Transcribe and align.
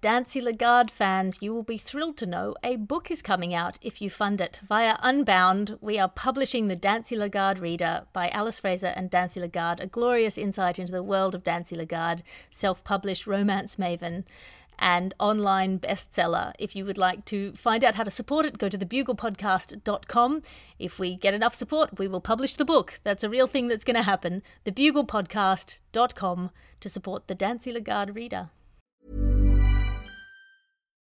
Dancy 0.00 0.40
Lagarde 0.40 0.90
fans, 0.90 1.42
you 1.42 1.52
will 1.52 1.62
be 1.62 1.76
thrilled 1.76 2.16
to 2.16 2.24
know 2.24 2.54
a 2.64 2.76
book 2.76 3.10
is 3.10 3.20
coming 3.20 3.52
out 3.52 3.78
if 3.82 4.00
you 4.00 4.08
fund 4.08 4.40
it. 4.40 4.58
Via 4.66 4.96
Unbound, 5.02 5.76
we 5.82 5.98
are 5.98 6.08
publishing 6.08 6.68
the 6.68 6.76
Dancy 6.76 7.14
Lagarde 7.14 7.60
Reader 7.60 8.06
by 8.14 8.28
Alice 8.28 8.60
Fraser 8.60 8.94
and 8.96 9.10
Dancy 9.10 9.40
Lagarde, 9.40 9.82
a 9.82 9.86
glorious 9.86 10.38
insight 10.38 10.78
into 10.78 10.90
the 10.90 11.02
world 11.02 11.34
of 11.34 11.44
Dancy 11.44 11.76
Lagarde, 11.76 12.22
self 12.48 12.82
published 12.82 13.26
romance 13.26 13.76
maven 13.76 14.24
and 14.78 15.12
online 15.20 15.78
bestseller. 15.78 16.54
If 16.58 16.74
you 16.74 16.86
would 16.86 16.96
like 16.96 17.26
to 17.26 17.52
find 17.52 17.84
out 17.84 17.96
how 17.96 18.04
to 18.04 18.10
support 18.10 18.46
it, 18.46 18.56
go 18.56 18.70
to 18.70 18.78
thebuglepodcast.com. 18.78 20.42
If 20.78 20.98
we 20.98 21.14
get 21.14 21.34
enough 21.34 21.54
support, 21.54 21.98
we 21.98 22.08
will 22.08 22.22
publish 22.22 22.54
the 22.54 22.64
book. 22.64 23.00
That's 23.04 23.22
a 23.22 23.28
real 23.28 23.46
thing 23.46 23.68
that's 23.68 23.84
going 23.84 23.96
to 23.96 24.02
happen. 24.02 24.42
Thebuglepodcast.com 24.64 26.50
to 26.80 26.88
support 26.88 27.28
the 27.28 27.34
Dancy 27.34 27.70
Lagarde 27.70 28.12
reader. 28.12 28.48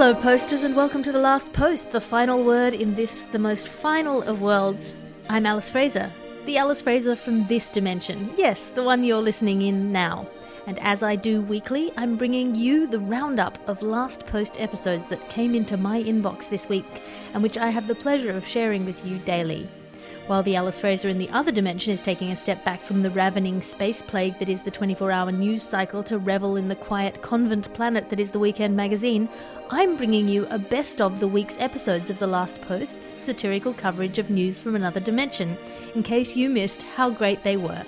Hello, 0.00 0.14
posters, 0.14 0.62
and 0.62 0.76
welcome 0.76 1.02
to 1.02 1.10
the 1.10 1.18
last 1.18 1.52
post, 1.52 1.90
the 1.90 2.00
final 2.00 2.44
word 2.44 2.72
in 2.72 2.94
this, 2.94 3.22
the 3.32 3.38
most 3.40 3.66
final 3.66 4.22
of 4.22 4.40
worlds. 4.40 4.94
I'm 5.28 5.44
Alice 5.44 5.70
Fraser, 5.70 6.08
the 6.46 6.56
Alice 6.56 6.82
Fraser 6.82 7.16
from 7.16 7.48
this 7.48 7.68
dimension. 7.68 8.30
Yes, 8.36 8.68
the 8.68 8.84
one 8.84 9.02
you're 9.02 9.20
listening 9.20 9.62
in 9.62 9.90
now. 9.90 10.28
And 10.68 10.78
as 10.78 11.02
I 11.02 11.16
do 11.16 11.40
weekly, 11.40 11.90
I'm 11.96 12.14
bringing 12.14 12.54
you 12.54 12.86
the 12.86 13.00
roundup 13.00 13.58
of 13.68 13.82
last 13.82 14.24
post 14.24 14.60
episodes 14.60 15.08
that 15.08 15.30
came 15.30 15.52
into 15.52 15.76
my 15.76 16.00
inbox 16.00 16.48
this 16.48 16.68
week 16.68 17.02
and 17.34 17.42
which 17.42 17.58
I 17.58 17.70
have 17.70 17.88
the 17.88 17.96
pleasure 17.96 18.36
of 18.36 18.46
sharing 18.46 18.86
with 18.86 19.04
you 19.04 19.18
daily. 19.18 19.66
While 20.28 20.42
the 20.42 20.56
Alice 20.56 20.78
Fraser 20.78 21.08
in 21.08 21.16
the 21.16 21.30
other 21.30 21.50
dimension 21.50 21.90
is 21.90 22.02
taking 22.02 22.30
a 22.30 22.36
step 22.36 22.62
back 22.62 22.80
from 22.80 23.00
the 23.00 23.08
ravening 23.08 23.62
space 23.62 24.02
plague 24.02 24.38
that 24.40 24.50
is 24.50 24.60
the 24.60 24.70
24 24.70 25.10
hour 25.10 25.32
news 25.32 25.62
cycle 25.62 26.02
to 26.02 26.18
revel 26.18 26.56
in 26.56 26.68
the 26.68 26.76
quiet 26.76 27.22
convent 27.22 27.72
planet 27.72 28.10
that 28.10 28.20
is 28.20 28.30
the 28.30 28.38
weekend 28.38 28.76
magazine, 28.76 29.26
I'm 29.70 29.96
bringing 29.96 30.28
you 30.28 30.46
a 30.50 30.58
best 30.58 31.00
of 31.00 31.20
the 31.20 31.26
week's 31.26 31.58
episodes 31.58 32.10
of 32.10 32.18
The 32.18 32.26
Last 32.26 32.60
Post's 32.60 33.08
satirical 33.08 33.72
coverage 33.72 34.18
of 34.18 34.28
news 34.28 34.58
from 34.58 34.76
another 34.76 35.00
dimension, 35.00 35.56
in 35.94 36.02
case 36.02 36.36
you 36.36 36.50
missed 36.50 36.82
how 36.82 37.08
great 37.08 37.42
they 37.42 37.56
were. 37.56 37.82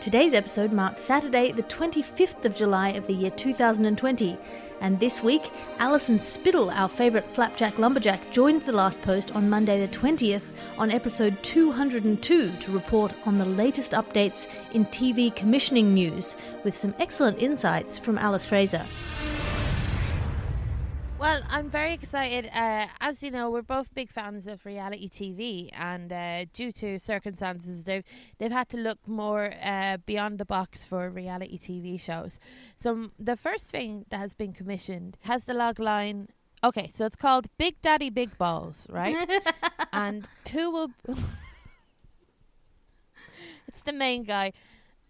Today's 0.00 0.34
episode 0.34 0.72
marks 0.72 1.00
Saturday, 1.00 1.52
the 1.52 1.62
25th 1.62 2.44
of 2.44 2.56
July 2.56 2.88
of 2.88 3.06
the 3.06 3.14
year 3.14 3.30
2020. 3.30 4.36
And 4.80 4.98
this 4.98 5.22
week, 5.22 5.50
Alison 5.78 6.18
Spittle, 6.18 6.70
our 6.70 6.88
favourite 6.88 7.26
flapjack 7.34 7.78
lumberjack, 7.78 8.30
joined 8.30 8.62
the 8.62 8.72
last 8.72 9.00
post 9.02 9.34
on 9.36 9.50
Monday 9.50 9.84
the 9.84 9.96
20th 9.96 10.50
on 10.78 10.90
episode 10.90 11.40
202 11.42 12.50
to 12.50 12.72
report 12.72 13.12
on 13.26 13.38
the 13.38 13.44
latest 13.44 13.92
updates 13.92 14.48
in 14.74 14.86
TV 14.86 15.34
commissioning 15.34 15.92
news, 15.92 16.36
with 16.64 16.76
some 16.76 16.94
excellent 16.98 17.38
insights 17.38 17.98
from 17.98 18.16
Alice 18.16 18.46
Fraser. 18.46 18.84
Well, 21.20 21.42
I'm 21.50 21.68
very 21.68 21.92
excited. 21.92 22.46
Uh, 22.46 22.86
as 22.98 23.22
you 23.22 23.30
know, 23.30 23.50
we're 23.50 23.60
both 23.60 23.94
big 23.94 24.10
fans 24.10 24.46
of 24.46 24.64
reality 24.64 25.06
TV, 25.06 25.68
and 25.74 26.10
uh, 26.10 26.46
due 26.50 26.72
to 26.72 26.98
circumstances, 26.98 27.84
they've 27.84 28.04
they've 28.38 28.50
had 28.50 28.70
to 28.70 28.78
look 28.78 29.06
more 29.06 29.52
uh, 29.62 29.98
beyond 30.06 30.38
the 30.38 30.46
box 30.46 30.86
for 30.86 31.10
reality 31.10 31.58
TV 31.58 32.00
shows. 32.00 32.40
So 32.74 33.08
the 33.18 33.36
first 33.36 33.68
thing 33.68 34.06
that 34.08 34.16
has 34.16 34.32
been 34.32 34.54
commissioned 34.54 35.18
has 35.24 35.44
the 35.44 35.52
log 35.52 35.78
line. 35.78 36.28
Okay, 36.64 36.90
so 36.96 37.04
it's 37.04 37.16
called 37.16 37.48
Big 37.58 37.78
Daddy 37.82 38.08
Big 38.08 38.38
Balls, 38.38 38.86
right? 38.88 39.28
and 39.92 40.26
who 40.52 40.70
will? 40.70 40.90
it's 43.68 43.82
the 43.82 43.92
main 43.92 44.22
guy. 44.22 44.54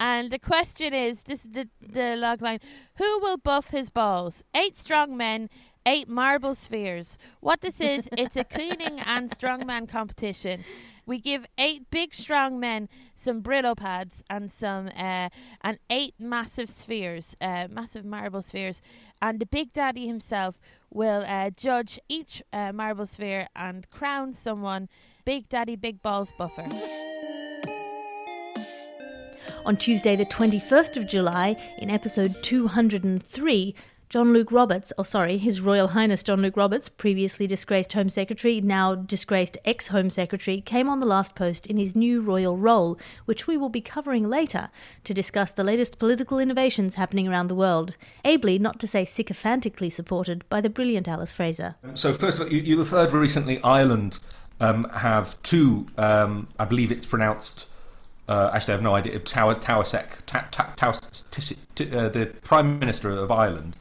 And 0.01 0.31
the 0.31 0.39
question 0.39 0.95
is, 0.95 1.25
this 1.25 1.45
is 1.45 1.53
the 1.53 1.69
the 1.81 2.17
log 2.17 2.43
line: 2.43 2.59
Who 2.97 3.21
will 3.21 3.37
buff 3.37 3.69
his 3.69 3.91
balls? 3.91 4.43
Eight 4.57 4.77
strong 4.77 5.17
men 5.17 5.51
eight 5.87 6.09
marble 6.09 6.55
spheres. 6.55 7.19
What 7.41 7.61
this 7.61 7.81
is, 7.81 8.09
it's 8.13 8.37
a 8.37 8.45
cleaning 8.45 9.01
and 9.07 9.31
strongman 9.31 9.89
competition. 9.89 10.65
We 11.07 11.21
give 11.21 11.47
eight 11.59 11.91
big 11.91 12.15
strong 12.15 12.61
men 12.61 12.89
some 13.17 13.43
Brillo 13.43 13.77
pads 13.77 14.23
and 14.31 14.51
some 14.51 14.89
uh, 14.97 15.31
and 15.61 15.79
eight 15.91 16.15
massive 16.21 16.71
spheres, 16.71 17.35
uh, 17.41 17.67
massive 17.69 18.05
marble 18.05 18.43
spheres, 18.43 18.81
and 19.21 19.41
the 19.41 19.47
Big 19.47 19.73
Daddy 19.73 20.07
himself 20.07 20.61
will 20.91 21.25
uh, 21.27 21.51
judge 21.51 21.99
each 22.09 22.43
uh, 22.53 22.73
marble 22.73 23.07
sphere 23.07 23.49
and 23.57 23.91
crown 23.91 24.35
someone 24.35 24.89
Big 25.25 25.49
Daddy 25.49 25.75
Big 25.75 26.01
Balls 26.03 26.33
Buffer. 26.39 26.69
On 29.67 29.77
Tuesday, 29.77 30.17
the 30.17 30.25
21st 30.25 30.97
of 30.97 31.07
July, 31.07 31.55
in 31.79 31.91
episode 31.91 32.35
203, 32.43 33.75
John-Luke 34.11 34.51
Roberts, 34.51 34.93
or 34.99 35.05
sorry, 35.05 35.39
His 35.39 35.61
Royal 35.61 35.87
Highness 35.87 36.25
John-Luke 36.25 36.57
Roberts, 36.57 36.89
previously 36.89 37.47
disgraced 37.47 37.93
Home 37.93 38.09
Secretary, 38.09 38.61
now 38.61 38.97
disgraced 38.97 39.57
ex 39.65 39.87
Home 39.87 40.11
Secretary, 40.11 40.61
came 40.61 40.89
on 40.89 40.99
the 40.99 41.07
last 41.07 41.37
post 41.37 41.65
in 41.69 41.77
his 41.77 41.95
new 41.95 42.21
royal 42.21 42.57
role, 42.57 42.99
which 43.27 43.47
we 43.47 43.57
will 43.57 43.69
be 43.69 43.81
covering 43.81 44.29
later, 44.29 44.69
to 45.05 45.15
discuss 45.15 45.53
the 45.53 45.63
latest 45.63 46.01
political 46.01 46.41
innovations 46.41 46.97
happening 46.97 47.29
around 47.29 47.47
the 47.47 47.55
world, 47.55 47.97
ably, 48.25 48.59
not 48.59 48.81
to 48.81 48.89
say 48.89 49.05
sycophantically, 49.05 49.89
supported 49.89 50.45
by 50.49 50.61
the 50.61 50.69
brilliant 50.69 51.07
Alice 51.07 51.33
Fraser. 51.33 51.77
So, 51.95 52.13
first 52.13 52.41
of 52.41 52.49
all, 52.49 52.53
you, 52.53 52.63
you 52.63 52.79
have 52.81 52.89
heard 52.89 53.13
recently 53.13 53.63
Ireland 53.63 54.19
um, 54.59 54.91
have 54.91 55.41
two, 55.45 55.87
um, 55.97 56.49
I 56.59 56.65
believe 56.65 56.91
it's 56.91 57.07
pronounced. 57.07 57.67
Uh, 58.29 58.51
actually, 58.53 58.73
I 58.73 58.77
have 58.77 58.83
no 58.83 58.95
idea. 58.97 59.21
Tower, 59.21 59.55
Taoiseach, 59.55 60.27
ta, 60.27 60.49
ta, 60.51 60.73
ta, 60.75 60.89
uh, 60.89 62.09
the 62.09 62.35
Prime 62.43 62.81
Minister 62.81 63.11
of 63.11 63.31
Ireland, 63.31 63.77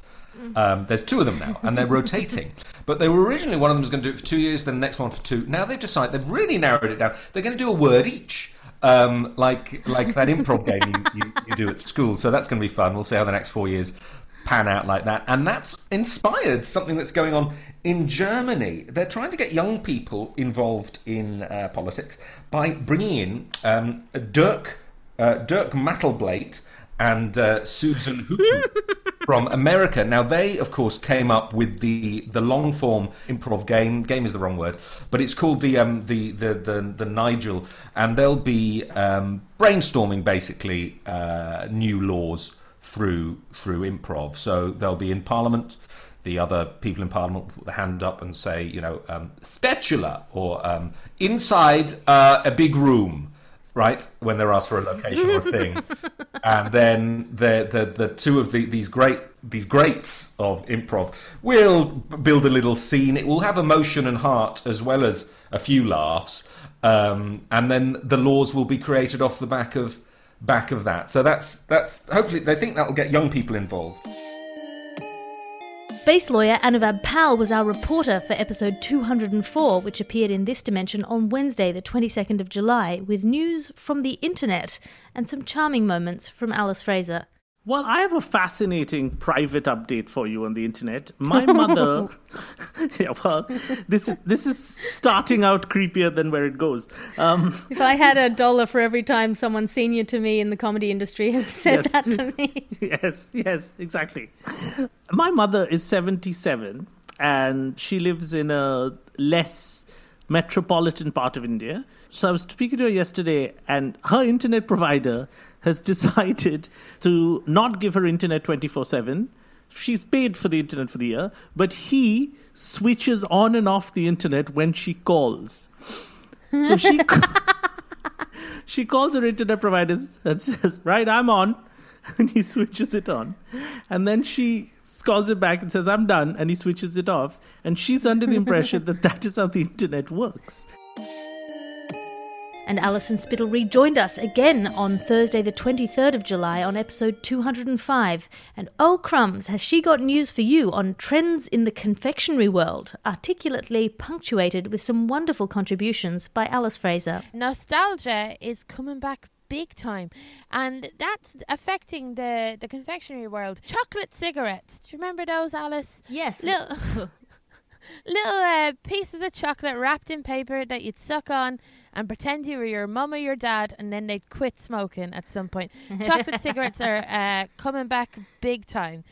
um, 0.55 0.85
there's 0.87 1.03
two 1.03 1.19
of 1.19 1.25
them 1.25 1.39
now, 1.39 1.59
and 1.63 1.77
they're 1.77 1.87
rotating. 1.87 2.51
But 2.85 2.99
they 2.99 3.07
were 3.07 3.23
originally 3.23 3.57
one 3.57 3.71
of 3.71 3.75
them 3.75 3.81
was 3.81 3.89
going 3.89 4.03
to 4.03 4.09
do 4.09 4.15
it 4.15 4.19
for 4.19 4.25
two 4.25 4.39
years, 4.39 4.63
then 4.63 4.75
the 4.75 4.79
next 4.87 4.99
one 4.99 5.11
for 5.11 5.23
two. 5.23 5.45
Now 5.47 5.65
they've 5.65 5.79
decided 5.79 6.11
they've 6.13 6.29
really 6.29 6.57
narrowed 6.57 6.91
it 6.91 6.97
down. 6.99 7.13
They're 7.33 7.43
going 7.43 7.57
to 7.57 7.63
do 7.63 7.69
a 7.69 7.73
word 7.73 8.07
each. 8.07 8.53
um, 8.81 9.33
like 9.37 9.87
like 9.87 10.13
that 10.15 10.27
improv 10.27 10.65
game 10.65 10.93
you, 10.93 11.21
you, 11.21 11.33
you 11.47 11.55
do 11.55 11.69
at 11.69 11.79
school. 11.79 12.17
So 12.17 12.31
that's 12.31 12.47
going 12.47 12.61
to 12.61 12.67
be 12.67 12.73
fun. 12.73 12.93
We'll 12.93 13.03
see 13.03 13.15
how 13.15 13.23
the 13.23 13.31
next 13.31 13.49
four 13.49 13.67
years 13.67 13.97
pan 14.45 14.67
out 14.67 14.87
like 14.87 15.05
that. 15.05 15.23
And 15.27 15.45
that's 15.45 15.77
inspired 15.91 16.65
something 16.65 16.97
that's 16.97 17.11
going 17.11 17.33
on 17.33 17.55
in 17.83 18.07
Germany. 18.07 18.85
They're 18.87 19.05
trying 19.05 19.31
to 19.31 19.37
get 19.37 19.51
young 19.53 19.81
people 19.81 20.33
involved 20.37 20.99
in 21.05 21.43
uh, 21.43 21.69
politics 21.73 22.17
by 22.49 22.73
bringing 22.73 23.17
in 23.17 23.49
um, 23.63 24.03
Dirk 24.31 24.79
uh, 25.17 25.35
Dirk 25.35 25.71
Mattelbleit 25.71 26.61
and 26.99 27.37
uh, 27.37 27.63
Susan 27.65 28.25
Hooten 28.25 28.63
from 29.25 29.47
America. 29.47 30.03
Now 30.03 30.23
they, 30.23 30.57
of 30.57 30.71
course, 30.71 30.97
came 30.97 31.31
up 31.31 31.53
with 31.53 31.79
the 31.79 32.21
the 32.31 32.41
long 32.41 32.73
form 32.73 33.09
improv 33.27 33.65
game. 33.65 34.03
Game 34.03 34.25
is 34.25 34.33
the 34.33 34.39
wrong 34.39 34.57
word, 34.57 34.77
but 35.09 35.21
it's 35.21 35.33
called 35.33 35.61
the 35.61 35.77
um, 35.77 36.05
the, 36.05 36.31
the, 36.31 36.53
the 36.53 36.81
the 36.81 37.05
Nigel, 37.05 37.65
and 37.95 38.17
they'll 38.17 38.35
be 38.35 38.83
um, 38.91 39.41
brainstorming 39.59 40.23
basically 40.23 40.99
uh, 41.05 41.67
new 41.71 42.01
laws 42.01 42.55
through 42.81 43.39
through 43.53 43.89
improv. 43.89 44.35
So 44.35 44.71
they'll 44.71 44.95
be 44.95 45.11
in 45.11 45.21
Parliament. 45.21 45.77
The 46.23 46.37
other 46.37 46.65
people 46.65 47.01
in 47.01 47.07
Parliament 47.07 47.45
will 47.45 47.53
put 47.53 47.65
their 47.65 47.75
hand 47.75 48.03
up 48.03 48.21
and 48.21 48.35
say, 48.35 48.63
you 48.63 48.81
know, 48.81 49.01
um, 49.07 49.31
spatula 49.41 50.25
or 50.33 50.65
um, 50.67 50.91
inside 51.17 51.93
uh, 52.07 52.41
a 52.43 52.51
big 52.51 52.75
room 52.75 53.31
right? 53.79 54.05
When 54.19 54.37
they're 54.37 54.51
asked 54.51 54.67
for 54.67 54.79
a 54.79 54.81
location 54.81 55.29
or 55.29 55.37
a 55.37 55.41
thing, 55.41 55.83
and 56.43 56.71
then 56.71 57.29
the 57.33 57.67
the 57.69 57.85
the 57.85 58.13
two 58.13 58.39
of 58.39 58.51
the, 58.51 58.65
these 58.65 58.87
great 58.87 59.19
these 59.43 59.65
greats 59.65 60.33
of 60.37 60.65
improv 60.65 61.13
will 61.41 61.85
build 61.85 62.45
a 62.45 62.49
little 62.49 62.75
scene. 62.75 63.17
It 63.17 63.25
will 63.25 63.39
have 63.41 63.57
emotion 63.57 64.05
and 64.07 64.17
heart 64.17 64.65
as 64.65 64.81
well 64.81 65.05
as 65.05 65.31
a 65.51 65.59
few 65.59 65.87
laughs, 65.87 66.43
um, 66.83 67.41
and 67.51 67.71
then 67.71 67.97
the 68.03 68.17
laws 68.17 68.53
will 68.53 68.65
be 68.65 68.77
created 68.77 69.21
off 69.21 69.39
the 69.39 69.47
back 69.47 69.75
of 69.75 69.99
back 70.41 70.71
of 70.71 70.83
that. 70.83 71.09
So 71.09 71.23
that's 71.23 71.59
that's 71.59 72.07
hopefully 72.09 72.39
they 72.39 72.55
think 72.55 72.75
that 72.75 72.87
will 72.87 72.95
get 72.95 73.11
young 73.11 73.29
people 73.29 73.55
involved. 73.55 74.05
Space 76.09 76.31
lawyer 76.31 76.55
Anuvab 76.63 77.03
Pal 77.03 77.37
was 77.37 77.51
our 77.51 77.63
reporter 77.63 78.19
for 78.19 78.33
episode 78.33 78.81
204, 78.81 79.79
which 79.81 80.01
appeared 80.01 80.31
in 80.31 80.45
this 80.45 80.63
dimension 80.63 81.03
on 81.03 81.29
Wednesday, 81.29 81.71
the 81.71 81.83
22nd 81.83 82.41
of 82.41 82.49
July, 82.49 83.03
with 83.05 83.23
news 83.23 83.71
from 83.75 84.01
the 84.01 84.13
internet 84.13 84.79
and 85.13 85.29
some 85.29 85.45
charming 85.45 85.85
moments 85.85 86.27
from 86.27 86.51
Alice 86.51 86.81
Fraser. 86.81 87.27
Well, 87.69 87.85
I 87.85 87.99
have 87.99 88.13
a 88.13 88.21
fascinating 88.21 89.11
private 89.11 89.65
update 89.65 90.09
for 90.09 90.25
you 90.25 90.43
on 90.43 90.55
the 90.55 90.65
internet. 90.65 91.11
My 91.19 91.45
mother, 91.45 92.09
yeah, 92.99 93.13
well, 93.23 93.45
this 93.87 94.09
this 94.25 94.47
is 94.47 94.57
starting 94.57 95.43
out 95.43 95.69
creepier 95.69 96.13
than 96.13 96.31
where 96.31 96.45
it 96.45 96.57
goes. 96.57 96.87
Um, 97.19 97.55
if 97.69 97.79
I 97.79 97.93
had 97.93 98.17
a 98.17 98.27
dollar 98.27 98.65
for 98.65 98.81
every 98.81 99.03
time 99.03 99.35
someone 99.35 99.67
senior 99.67 100.03
to 100.05 100.19
me 100.19 100.39
in 100.39 100.49
the 100.49 100.57
comedy 100.57 100.89
industry 100.89 101.29
has 101.29 101.45
said 101.45 101.85
yes. 101.85 101.91
that 101.91 102.05
to 102.05 102.33
me, 102.39 102.67
yes, 102.81 103.29
yes, 103.33 103.75
exactly. 103.77 104.31
My 105.11 105.29
mother 105.29 105.67
is 105.67 105.83
seventy-seven, 105.83 106.87
and 107.19 107.79
she 107.79 107.99
lives 107.99 108.33
in 108.33 108.49
a 108.49 108.97
less 109.19 109.85
metropolitan 110.27 111.11
part 111.11 111.37
of 111.37 111.45
India. 111.45 111.85
So 112.09 112.29
I 112.29 112.31
was 112.31 112.41
speaking 112.41 112.79
to 112.79 112.85
her 112.85 112.89
yesterday, 112.89 113.53
and 113.67 113.95
her 114.05 114.23
internet 114.23 114.67
provider 114.67 115.29
has 115.61 115.81
decided 115.93 116.69
to 117.01 117.43
not 117.45 117.79
give 117.79 117.93
her 117.93 118.05
internet 118.05 118.43
24 118.43 118.85
7. 118.85 119.29
She's 119.69 120.03
paid 120.03 120.35
for 120.35 120.49
the 120.49 120.59
internet 120.59 120.89
for 120.89 120.97
the 120.97 121.07
year, 121.07 121.31
but 121.55 121.73
he 121.73 122.33
switches 122.53 123.23
on 123.25 123.55
and 123.55 123.69
off 123.69 123.93
the 123.93 124.07
internet 124.07 124.49
when 124.55 124.73
she 124.73 124.95
calls. 124.95 125.67
So 126.51 126.75
she 126.75 126.99
she 128.65 128.85
calls 128.85 129.13
her 129.13 129.23
internet 129.23 129.61
provider 129.61 129.99
and 130.23 130.41
says, 130.41 130.81
"Right, 130.83 131.07
I'm 131.07 131.29
on," 131.29 131.55
and 132.17 132.31
he 132.31 132.41
switches 132.41 132.95
it 132.95 133.07
on, 133.07 133.35
and 133.89 134.07
then 134.07 134.23
she 134.23 134.73
calls 135.03 135.29
it 135.29 135.39
back 135.39 135.61
and 135.61 135.71
says, 135.71 135.87
"I'm 135.87 136.07
done," 136.07 136.35
and 136.37 136.49
he 136.49 136.55
switches 136.55 136.97
it 136.97 137.07
off, 137.07 137.39
and 137.63 137.77
she's 137.77 138.05
under 138.05 138.25
the 138.25 138.35
impression 138.35 138.85
that 138.85 139.03
that 139.03 139.25
is 139.25 139.35
how 139.35 139.47
the 139.47 139.61
internet 139.61 140.09
works. 140.09 140.65
And 142.69 142.79
Alison 142.79 143.17
Spittle 143.17 143.47
rejoined 143.47 143.97
us 143.97 144.19
again 144.19 144.67
on 144.67 144.99
Thursday, 144.99 145.41
the 145.41 145.51
23rd 145.51 146.13
of 146.13 146.23
July, 146.23 146.63
on 146.63 146.77
episode 146.77 147.23
205. 147.23 148.29
And 148.55 148.69
oh, 148.79 148.99
crumbs, 148.99 149.47
has 149.47 149.59
she 149.59 149.81
got 149.81 149.99
news 149.99 150.29
for 150.29 150.41
you 150.41 150.71
on 150.71 150.93
trends 150.93 151.47
in 151.47 151.63
the 151.63 151.71
confectionery 151.71 152.47
world, 152.47 152.93
articulately 153.07 153.89
punctuated 153.89 154.71
with 154.71 154.81
some 154.81 155.07
wonderful 155.07 155.47
contributions 155.47 156.27
by 156.27 156.45
Alice 156.45 156.77
Fraser. 156.77 157.23
Nostalgia 157.33 158.37
is 158.39 158.63
coming 158.63 158.99
back 158.99 159.29
big 159.49 159.73
time 159.73 160.11
and 160.51 160.91
that's 160.99 161.35
affecting 161.49 162.13
the 162.13 162.55
the 162.61 162.67
confectionery 162.67 163.27
world 163.27 163.59
chocolate 163.63 164.13
cigarettes 164.13 164.77
do 164.77 164.89
you 164.91 164.99
remember 164.99 165.25
those 165.25 165.55
alice 165.55 166.03
yes 166.07 166.43
little 166.43 167.09
little 168.05 168.39
uh, 168.39 168.73
pieces 168.83 169.21
of 169.21 169.33
chocolate 169.33 169.77
wrapped 169.77 170.09
in 170.09 170.23
paper 170.23 170.65
that 170.65 170.83
you'd 170.83 170.99
suck 170.99 171.29
on 171.29 171.59
and 171.93 172.07
pretend 172.07 172.45
you 172.45 172.57
were 172.57 172.65
your 172.65 172.87
mum 172.87 173.13
or 173.13 173.17
your 173.17 173.35
dad, 173.35 173.75
and 173.79 173.91
then 173.91 174.07
they'd 174.07 174.29
quit 174.29 174.59
smoking 174.59 175.13
at 175.13 175.29
some 175.29 175.47
point. 175.49 175.71
Chocolate 176.03 176.39
cigarettes 176.41 176.81
are 176.81 177.03
uh, 177.07 177.45
coming 177.57 177.87
back 177.87 178.19
big 178.41 178.65
time. 178.65 179.03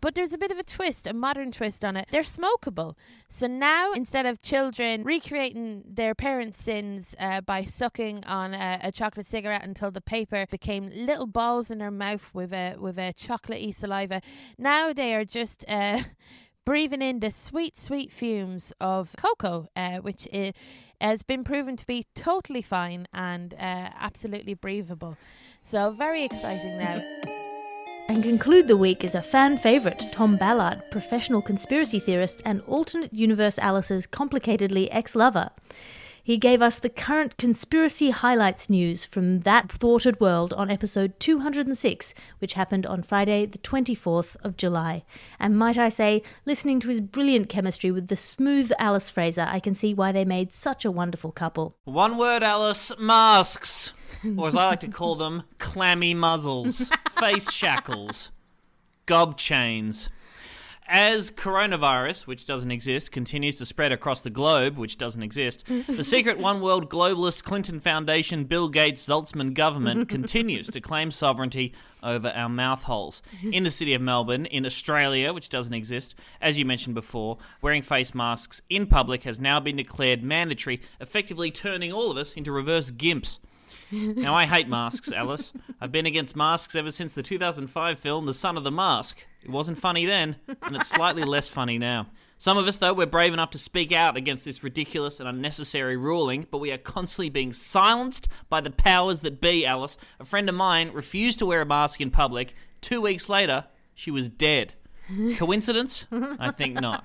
But 0.00 0.14
there's 0.14 0.32
a 0.32 0.38
bit 0.38 0.50
of 0.50 0.58
a 0.58 0.62
twist, 0.62 1.06
a 1.06 1.14
modern 1.14 1.50
twist 1.50 1.84
on 1.84 1.96
it. 1.96 2.08
They're 2.10 2.22
smokable. 2.22 2.94
So 3.28 3.46
now, 3.46 3.92
instead 3.92 4.26
of 4.26 4.42
children 4.42 5.02
recreating 5.02 5.82
their 5.84 6.14
parents' 6.14 6.62
sins 6.62 7.14
uh, 7.18 7.40
by 7.40 7.64
sucking 7.64 8.24
on 8.24 8.54
a, 8.54 8.78
a, 8.82 8.92
chocolate 8.92 9.26
cigarette 9.26 9.64
until 9.64 9.90
the 9.90 10.00
paper 10.00 10.46
became 10.50 10.90
little 10.94 11.26
balls 11.26 11.70
in 11.70 11.78
their 11.78 11.90
mouth 11.90 12.30
with 12.34 12.52
a 12.52 12.76
with 12.78 12.98
a 12.98 13.14
chocolatey 13.14 13.74
saliva, 13.74 14.20
now 14.58 14.92
they 14.92 15.14
are 15.14 15.24
just 15.24 15.64
uh, 15.66 16.02
breathing 16.66 17.00
in 17.00 17.20
the 17.20 17.30
sweet, 17.30 17.78
sweet 17.78 18.12
fumes 18.12 18.74
of 18.80 19.14
cocoa, 19.16 19.70
uh, 19.74 19.98
which 19.98 20.28
is, 20.32 20.52
has 21.00 21.22
been 21.22 21.44
proven 21.44 21.76
to 21.76 21.86
be 21.86 22.06
totally 22.14 22.60
fine 22.60 23.06
and 23.14 23.54
uh, 23.54 23.88
absolutely 23.98 24.52
breathable. 24.52 25.16
So, 25.62 25.92
very 25.92 26.24
exciting 26.24 26.76
now. 26.76 27.00
And 28.08 28.22
conclude 28.22 28.68
the 28.68 28.76
week 28.76 29.02
is 29.02 29.14
a 29.14 29.22
fan 29.22 29.58
favourite, 29.58 30.04
Tom 30.12 30.36
Ballard, 30.36 30.82
professional 30.90 31.40
conspiracy 31.40 31.98
theorist 31.98 32.42
and 32.44 32.60
alternate 32.66 33.14
universe 33.14 33.58
Alice's 33.58 34.06
complicatedly 34.06 34.88
ex 34.90 35.14
lover. 35.14 35.50
He 36.26 36.38
gave 36.38 36.60
us 36.60 36.76
the 36.76 36.88
current 36.88 37.36
conspiracy 37.36 38.10
highlights 38.10 38.68
news 38.68 39.04
from 39.04 39.42
that 39.42 39.70
thwarted 39.70 40.18
world 40.18 40.52
on 40.54 40.72
episode 40.72 41.20
206, 41.20 42.14
which 42.40 42.54
happened 42.54 42.84
on 42.84 43.04
Friday, 43.04 43.46
the 43.46 43.58
24th 43.58 44.34
of 44.42 44.56
July. 44.56 45.04
And 45.38 45.56
might 45.56 45.78
I 45.78 45.88
say, 45.88 46.24
listening 46.44 46.80
to 46.80 46.88
his 46.88 47.00
brilliant 47.00 47.48
chemistry 47.48 47.92
with 47.92 48.08
the 48.08 48.16
smooth 48.16 48.72
Alice 48.76 49.08
Fraser, 49.08 49.46
I 49.48 49.60
can 49.60 49.76
see 49.76 49.94
why 49.94 50.10
they 50.10 50.24
made 50.24 50.52
such 50.52 50.84
a 50.84 50.90
wonderful 50.90 51.30
couple. 51.30 51.76
One 51.84 52.18
word, 52.18 52.42
Alice 52.42 52.90
masks. 52.98 53.92
Or 54.36 54.48
as 54.48 54.56
I 54.56 54.70
like 54.70 54.80
to 54.80 54.88
call 54.88 55.14
them, 55.14 55.44
clammy 55.58 56.12
muzzles, 56.12 56.90
face 57.10 57.52
shackles, 57.52 58.32
gob 59.06 59.38
chains. 59.38 60.08
As 60.88 61.32
coronavirus, 61.32 62.28
which 62.28 62.46
doesn't 62.46 62.70
exist, 62.70 63.10
continues 63.10 63.58
to 63.58 63.66
spread 63.66 63.90
across 63.90 64.22
the 64.22 64.30
globe, 64.30 64.76
which 64.76 64.98
doesn't 64.98 65.22
exist, 65.22 65.64
the 65.88 66.04
secret 66.04 66.38
one 66.38 66.60
world 66.60 66.88
globalist 66.88 67.42
Clinton 67.42 67.80
Foundation 67.80 68.44
Bill 68.44 68.68
Gates 68.68 69.04
Zaltzman 69.04 69.52
government 69.52 70.08
continues 70.08 70.68
to 70.68 70.80
claim 70.80 71.10
sovereignty 71.10 71.74
over 72.04 72.28
our 72.28 72.48
mouth 72.48 72.84
holes. 72.84 73.20
In 73.42 73.64
the 73.64 73.70
city 73.70 73.94
of 73.94 74.00
Melbourne, 74.00 74.46
in 74.46 74.64
Australia, 74.64 75.32
which 75.32 75.48
doesn't 75.48 75.74
exist, 75.74 76.14
as 76.40 76.56
you 76.56 76.64
mentioned 76.64 76.94
before, 76.94 77.38
wearing 77.60 77.82
face 77.82 78.14
masks 78.14 78.62
in 78.70 78.86
public 78.86 79.24
has 79.24 79.40
now 79.40 79.58
been 79.58 79.76
declared 79.76 80.22
mandatory, 80.22 80.80
effectively 81.00 81.50
turning 81.50 81.92
all 81.92 82.12
of 82.12 82.16
us 82.16 82.34
into 82.34 82.52
reverse 82.52 82.92
gimps. 82.92 83.40
Now, 83.90 84.34
I 84.34 84.46
hate 84.46 84.68
masks, 84.68 85.12
Alice. 85.12 85.52
I've 85.80 85.92
been 85.92 86.06
against 86.06 86.36
masks 86.36 86.74
ever 86.74 86.90
since 86.90 87.14
the 87.14 87.22
2005 87.22 87.98
film 87.98 88.26
The 88.26 88.34
Son 88.34 88.56
of 88.56 88.64
the 88.64 88.70
Mask. 88.70 89.18
It 89.42 89.50
wasn't 89.50 89.78
funny 89.78 90.06
then, 90.06 90.36
and 90.62 90.76
it's 90.76 90.88
slightly 90.88 91.24
less 91.24 91.48
funny 91.48 91.78
now. 91.78 92.08
Some 92.38 92.58
of 92.58 92.66
us, 92.66 92.78
though, 92.78 92.92
we're 92.92 93.06
brave 93.06 93.32
enough 93.32 93.50
to 93.50 93.58
speak 93.58 93.92
out 93.92 94.16
against 94.16 94.44
this 94.44 94.62
ridiculous 94.62 95.20
and 95.20 95.28
unnecessary 95.28 95.96
ruling, 95.96 96.46
but 96.50 96.58
we 96.58 96.70
are 96.70 96.78
constantly 96.78 97.30
being 97.30 97.52
silenced 97.52 98.28
by 98.50 98.60
the 98.60 98.70
powers 98.70 99.22
that 99.22 99.40
be, 99.40 99.64
Alice. 99.64 99.96
A 100.20 100.24
friend 100.24 100.48
of 100.48 100.54
mine 100.54 100.90
refused 100.92 101.38
to 101.38 101.46
wear 101.46 101.62
a 101.62 101.66
mask 101.66 102.00
in 102.00 102.10
public. 102.10 102.54
Two 102.82 103.00
weeks 103.00 103.28
later, 103.28 103.64
she 103.94 104.10
was 104.10 104.28
dead. 104.28 104.74
Coincidence? 105.36 106.04
I 106.12 106.50
think 106.50 106.74
not. 106.74 107.04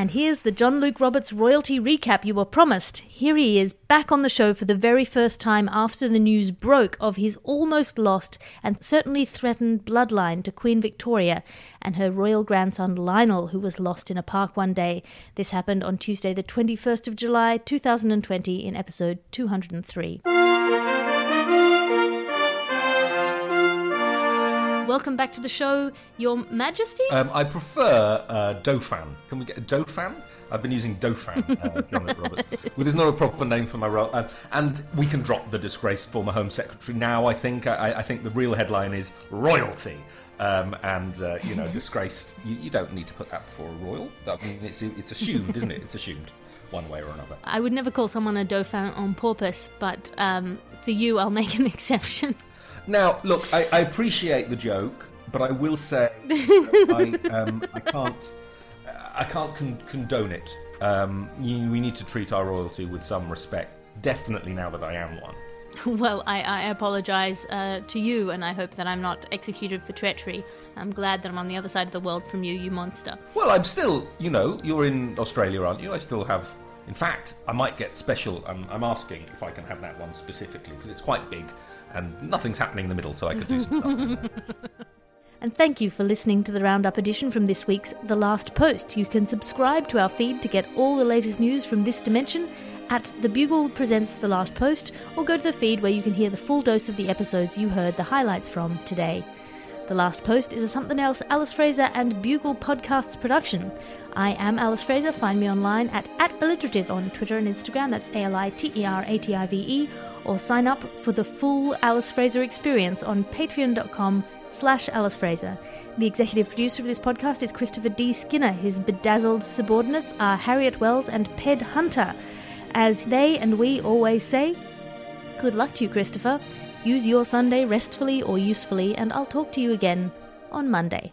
And 0.00 0.12
here's 0.12 0.38
the 0.38 0.50
John-Luke 0.50 0.98
Roberts 0.98 1.30
royalty 1.30 1.78
recap 1.78 2.24
you 2.24 2.34
were 2.34 2.46
promised. 2.46 3.00
Here 3.00 3.36
he 3.36 3.58
is, 3.58 3.74
back 3.74 4.10
on 4.10 4.22
the 4.22 4.30
show 4.30 4.54
for 4.54 4.64
the 4.64 4.74
very 4.74 5.04
first 5.04 5.42
time 5.42 5.68
after 5.70 6.08
the 6.08 6.18
news 6.18 6.52
broke 6.52 6.96
of 6.98 7.16
his 7.16 7.36
almost 7.44 7.98
lost 7.98 8.38
and 8.62 8.82
certainly 8.82 9.26
threatened 9.26 9.84
bloodline 9.84 10.42
to 10.44 10.52
Queen 10.52 10.80
Victoria 10.80 11.44
and 11.82 11.96
her 11.96 12.10
royal 12.10 12.44
grandson 12.44 12.96
Lionel, 12.96 13.48
who 13.48 13.60
was 13.60 13.78
lost 13.78 14.10
in 14.10 14.16
a 14.16 14.22
park 14.22 14.56
one 14.56 14.72
day. 14.72 15.02
This 15.34 15.50
happened 15.50 15.84
on 15.84 15.98
Tuesday, 15.98 16.32
the 16.32 16.42
21st 16.42 17.06
of 17.06 17.14
July, 17.14 17.58
2020, 17.58 18.64
in 18.64 18.74
episode 18.74 19.18
203. 19.32 20.22
Welcome 24.90 25.16
back 25.16 25.32
to 25.34 25.40
the 25.40 25.48
show, 25.48 25.92
Your 26.16 26.38
Majesty. 26.50 27.04
Um, 27.12 27.30
I 27.32 27.44
prefer 27.44 28.24
uh, 28.28 28.54
Dauphin. 28.54 29.14
Can 29.28 29.38
we 29.38 29.44
get 29.44 29.56
a 29.56 29.60
Dauphin? 29.60 30.16
I've 30.50 30.62
been 30.62 30.72
using 30.72 30.94
Dauphin, 30.96 31.44
uh, 31.44 31.82
John 31.82 32.06
Roberts. 32.06 32.42
Well, 32.76 32.82
there's 32.84 32.96
not 32.96 33.06
a 33.06 33.12
proper 33.12 33.44
name 33.44 33.68
for 33.68 33.78
my 33.78 33.86
role. 33.86 34.10
Uh, 34.12 34.28
and 34.50 34.82
we 34.96 35.06
can 35.06 35.22
drop 35.22 35.48
the 35.52 35.60
disgraced 35.60 36.10
former 36.10 36.32
Home 36.32 36.50
Secretary 36.50 36.98
now, 36.98 37.26
I 37.26 37.34
think. 37.34 37.68
I, 37.68 37.92
I 37.98 38.02
think 38.02 38.24
the 38.24 38.30
real 38.30 38.52
headline 38.52 38.92
is 38.92 39.12
royalty. 39.30 39.96
Um, 40.40 40.76
and, 40.82 41.22
uh, 41.22 41.38
you 41.44 41.54
know, 41.54 41.68
disgraced. 41.72 42.34
You, 42.44 42.56
you, 42.56 42.68
don't 42.68 42.92
need 42.92 43.06
to 43.06 43.14
put 43.14 43.30
that 43.30 43.46
before 43.46 43.68
a 43.68 43.84
royal. 43.86 44.10
I 44.26 44.44
mean, 44.44 44.58
it's, 44.60 44.82
it's 44.82 45.12
assumed, 45.12 45.56
isn't 45.56 45.70
it? 45.70 45.82
It's 45.82 45.94
assumed 45.94 46.32
one 46.72 46.88
way 46.88 47.00
or 47.00 47.10
another. 47.10 47.36
I 47.44 47.60
would 47.60 47.72
never 47.72 47.92
call 47.92 48.08
someone 48.08 48.36
a 48.36 48.44
Dauphin 48.44 48.92
on 48.94 49.14
purpose, 49.14 49.70
but 49.78 50.10
um, 50.18 50.58
for 50.82 50.90
you, 50.90 51.20
I'll 51.20 51.30
make 51.30 51.54
an 51.60 51.66
exception. 51.74 52.34
Now, 52.86 53.20
look, 53.22 53.52
I, 53.52 53.68
I 53.72 53.80
appreciate 53.80 54.50
the 54.50 54.56
joke, 54.56 55.06
but 55.32 55.42
I 55.42 55.50
will 55.50 55.76
say 55.76 56.12
I, 56.30 57.18
um, 57.30 57.62
I 57.72 57.80
can't, 57.80 58.34
I 59.14 59.24
can't 59.24 59.54
con- 59.54 59.82
condone 59.86 60.32
it. 60.32 60.56
Um, 60.80 61.28
you, 61.40 61.70
we 61.70 61.80
need 61.80 61.94
to 61.96 62.04
treat 62.04 62.32
our 62.32 62.46
royalty 62.46 62.86
with 62.86 63.04
some 63.04 63.28
respect. 63.28 63.76
Definitely 64.02 64.52
now 64.52 64.70
that 64.70 64.82
I 64.82 64.94
am 64.94 65.20
one. 65.20 65.34
Well, 65.86 66.22
I, 66.26 66.42
I 66.42 66.62
apologise 66.70 67.44
uh, 67.46 67.80
to 67.86 68.00
you, 68.00 68.30
and 68.30 68.44
I 68.44 68.52
hope 68.52 68.74
that 68.74 68.86
I'm 68.86 69.00
not 69.00 69.26
executed 69.30 69.82
for 69.82 69.92
treachery. 69.92 70.44
I'm 70.76 70.90
glad 70.90 71.22
that 71.22 71.28
I'm 71.28 71.38
on 71.38 71.48
the 71.48 71.56
other 71.56 71.68
side 71.68 71.86
of 71.86 71.92
the 71.92 72.00
world 72.00 72.26
from 72.26 72.42
you, 72.42 72.54
you 72.54 72.70
monster. 72.70 73.16
Well, 73.34 73.50
I'm 73.50 73.64
still, 73.64 74.08
you 74.18 74.30
know, 74.30 74.58
you're 74.64 74.84
in 74.84 75.18
Australia, 75.18 75.62
aren't 75.62 75.80
you? 75.80 75.92
I 75.92 75.98
still 75.98 76.24
have. 76.24 76.52
In 76.88 76.94
fact, 76.94 77.36
I 77.46 77.52
might 77.52 77.76
get 77.76 77.96
special. 77.96 78.44
I'm, 78.46 78.66
I'm 78.68 78.82
asking 78.82 79.22
if 79.32 79.42
I 79.42 79.52
can 79.52 79.64
have 79.64 79.80
that 79.80 79.98
one 80.00 80.12
specifically 80.12 80.74
because 80.74 80.90
it's 80.90 81.00
quite 81.00 81.30
big 81.30 81.44
and 81.94 82.20
nothing's 82.22 82.58
happening 82.58 82.84
in 82.84 82.88
the 82.88 82.94
middle, 82.94 83.14
so 83.14 83.28
I 83.28 83.34
could 83.34 83.48
do 83.48 83.60
some 83.60 84.18
stuff. 84.18 84.30
And 85.42 85.56
thank 85.56 85.80
you 85.80 85.88
for 85.88 86.04
listening 86.04 86.44
to 86.44 86.52
the 86.52 86.60
Roundup 86.60 86.98
edition 86.98 87.30
from 87.30 87.46
this 87.46 87.66
week's 87.66 87.94
The 88.04 88.14
Last 88.14 88.54
Post. 88.54 88.98
You 88.98 89.06
can 89.06 89.26
subscribe 89.26 89.88
to 89.88 89.98
our 89.98 90.10
feed 90.10 90.42
to 90.42 90.48
get 90.48 90.68
all 90.76 90.96
the 90.96 91.04
latest 91.04 91.40
news 91.40 91.64
from 91.64 91.82
this 91.82 92.02
dimension 92.02 92.46
at 92.90 93.10
The 93.22 93.28
Bugle 93.30 93.70
Presents 93.70 94.16
The 94.16 94.28
Last 94.28 94.54
Post, 94.54 94.92
or 95.16 95.24
go 95.24 95.38
to 95.38 95.42
the 95.42 95.52
feed 95.52 95.80
where 95.80 95.90
you 95.92 96.02
can 96.02 96.12
hear 96.12 96.28
the 96.28 96.36
full 96.36 96.60
dose 96.60 96.90
of 96.90 96.96
the 96.96 97.08
episodes 97.08 97.56
you 97.56 97.70
heard 97.70 97.96
the 97.96 98.02
highlights 98.02 98.50
from 98.50 98.76
today. 98.84 99.24
The 99.88 99.94
Last 99.94 100.24
Post 100.24 100.52
is 100.52 100.62
a 100.62 100.68
Somethin' 100.68 101.00
Else 101.00 101.22
Alice 101.30 101.54
Fraser 101.54 101.88
and 101.94 102.20
Bugle 102.20 102.54
Podcasts 102.54 103.18
production. 103.18 103.72
I 104.14 104.32
am 104.32 104.58
Alice 104.58 104.82
Fraser. 104.82 105.12
Find 105.12 105.38
me 105.38 105.50
online 105.50 105.88
at, 105.90 106.08
at 106.18 106.32
alliterative 106.40 106.90
on 106.90 107.10
Twitter 107.10 107.36
and 107.36 107.46
Instagram. 107.46 107.90
That's 107.90 108.08
A 108.10 108.24
L 108.24 108.36
I 108.36 108.50
T 108.50 108.72
E 108.76 108.84
R 108.84 109.04
A 109.06 109.18
T 109.18 109.34
I 109.34 109.46
V 109.46 109.56
E. 109.56 109.88
Or 110.24 110.38
sign 110.38 110.66
up 110.66 110.78
for 110.78 111.12
the 111.12 111.24
full 111.24 111.74
Alice 111.82 112.10
Fraser 112.10 112.42
experience 112.42 113.02
on 113.02 113.24
patreon.com 113.24 114.24
slash 114.50 114.88
Alice 114.88 115.16
Fraser. 115.16 115.56
The 115.98 116.06
executive 116.06 116.48
producer 116.48 116.82
of 116.82 116.86
this 116.86 116.98
podcast 116.98 117.42
is 117.42 117.52
Christopher 117.52 117.88
D. 117.88 118.12
Skinner. 118.12 118.52
His 118.52 118.80
bedazzled 118.80 119.42
subordinates 119.44 120.14
are 120.20 120.36
Harriet 120.36 120.80
Wells 120.80 121.08
and 121.08 121.28
Ped 121.36 121.62
Hunter. 121.62 122.14
As 122.74 123.02
they 123.02 123.38
and 123.38 123.58
we 123.58 123.80
always 123.80 124.22
say, 124.22 124.54
good 125.40 125.54
luck 125.54 125.74
to 125.74 125.84
you, 125.84 125.90
Christopher. 125.90 126.40
Use 126.84 127.06
your 127.06 127.24
Sunday 127.24 127.64
restfully 127.64 128.22
or 128.22 128.38
usefully, 128.38 128.94
and 128.96 129.12
I'll 129.12 129.26
talk 129.26 129.52
to 129.52 129.60
you 129.60 129.72
again 129.72 130.12
on 130.50 130.70
Monday. 130.70 131.12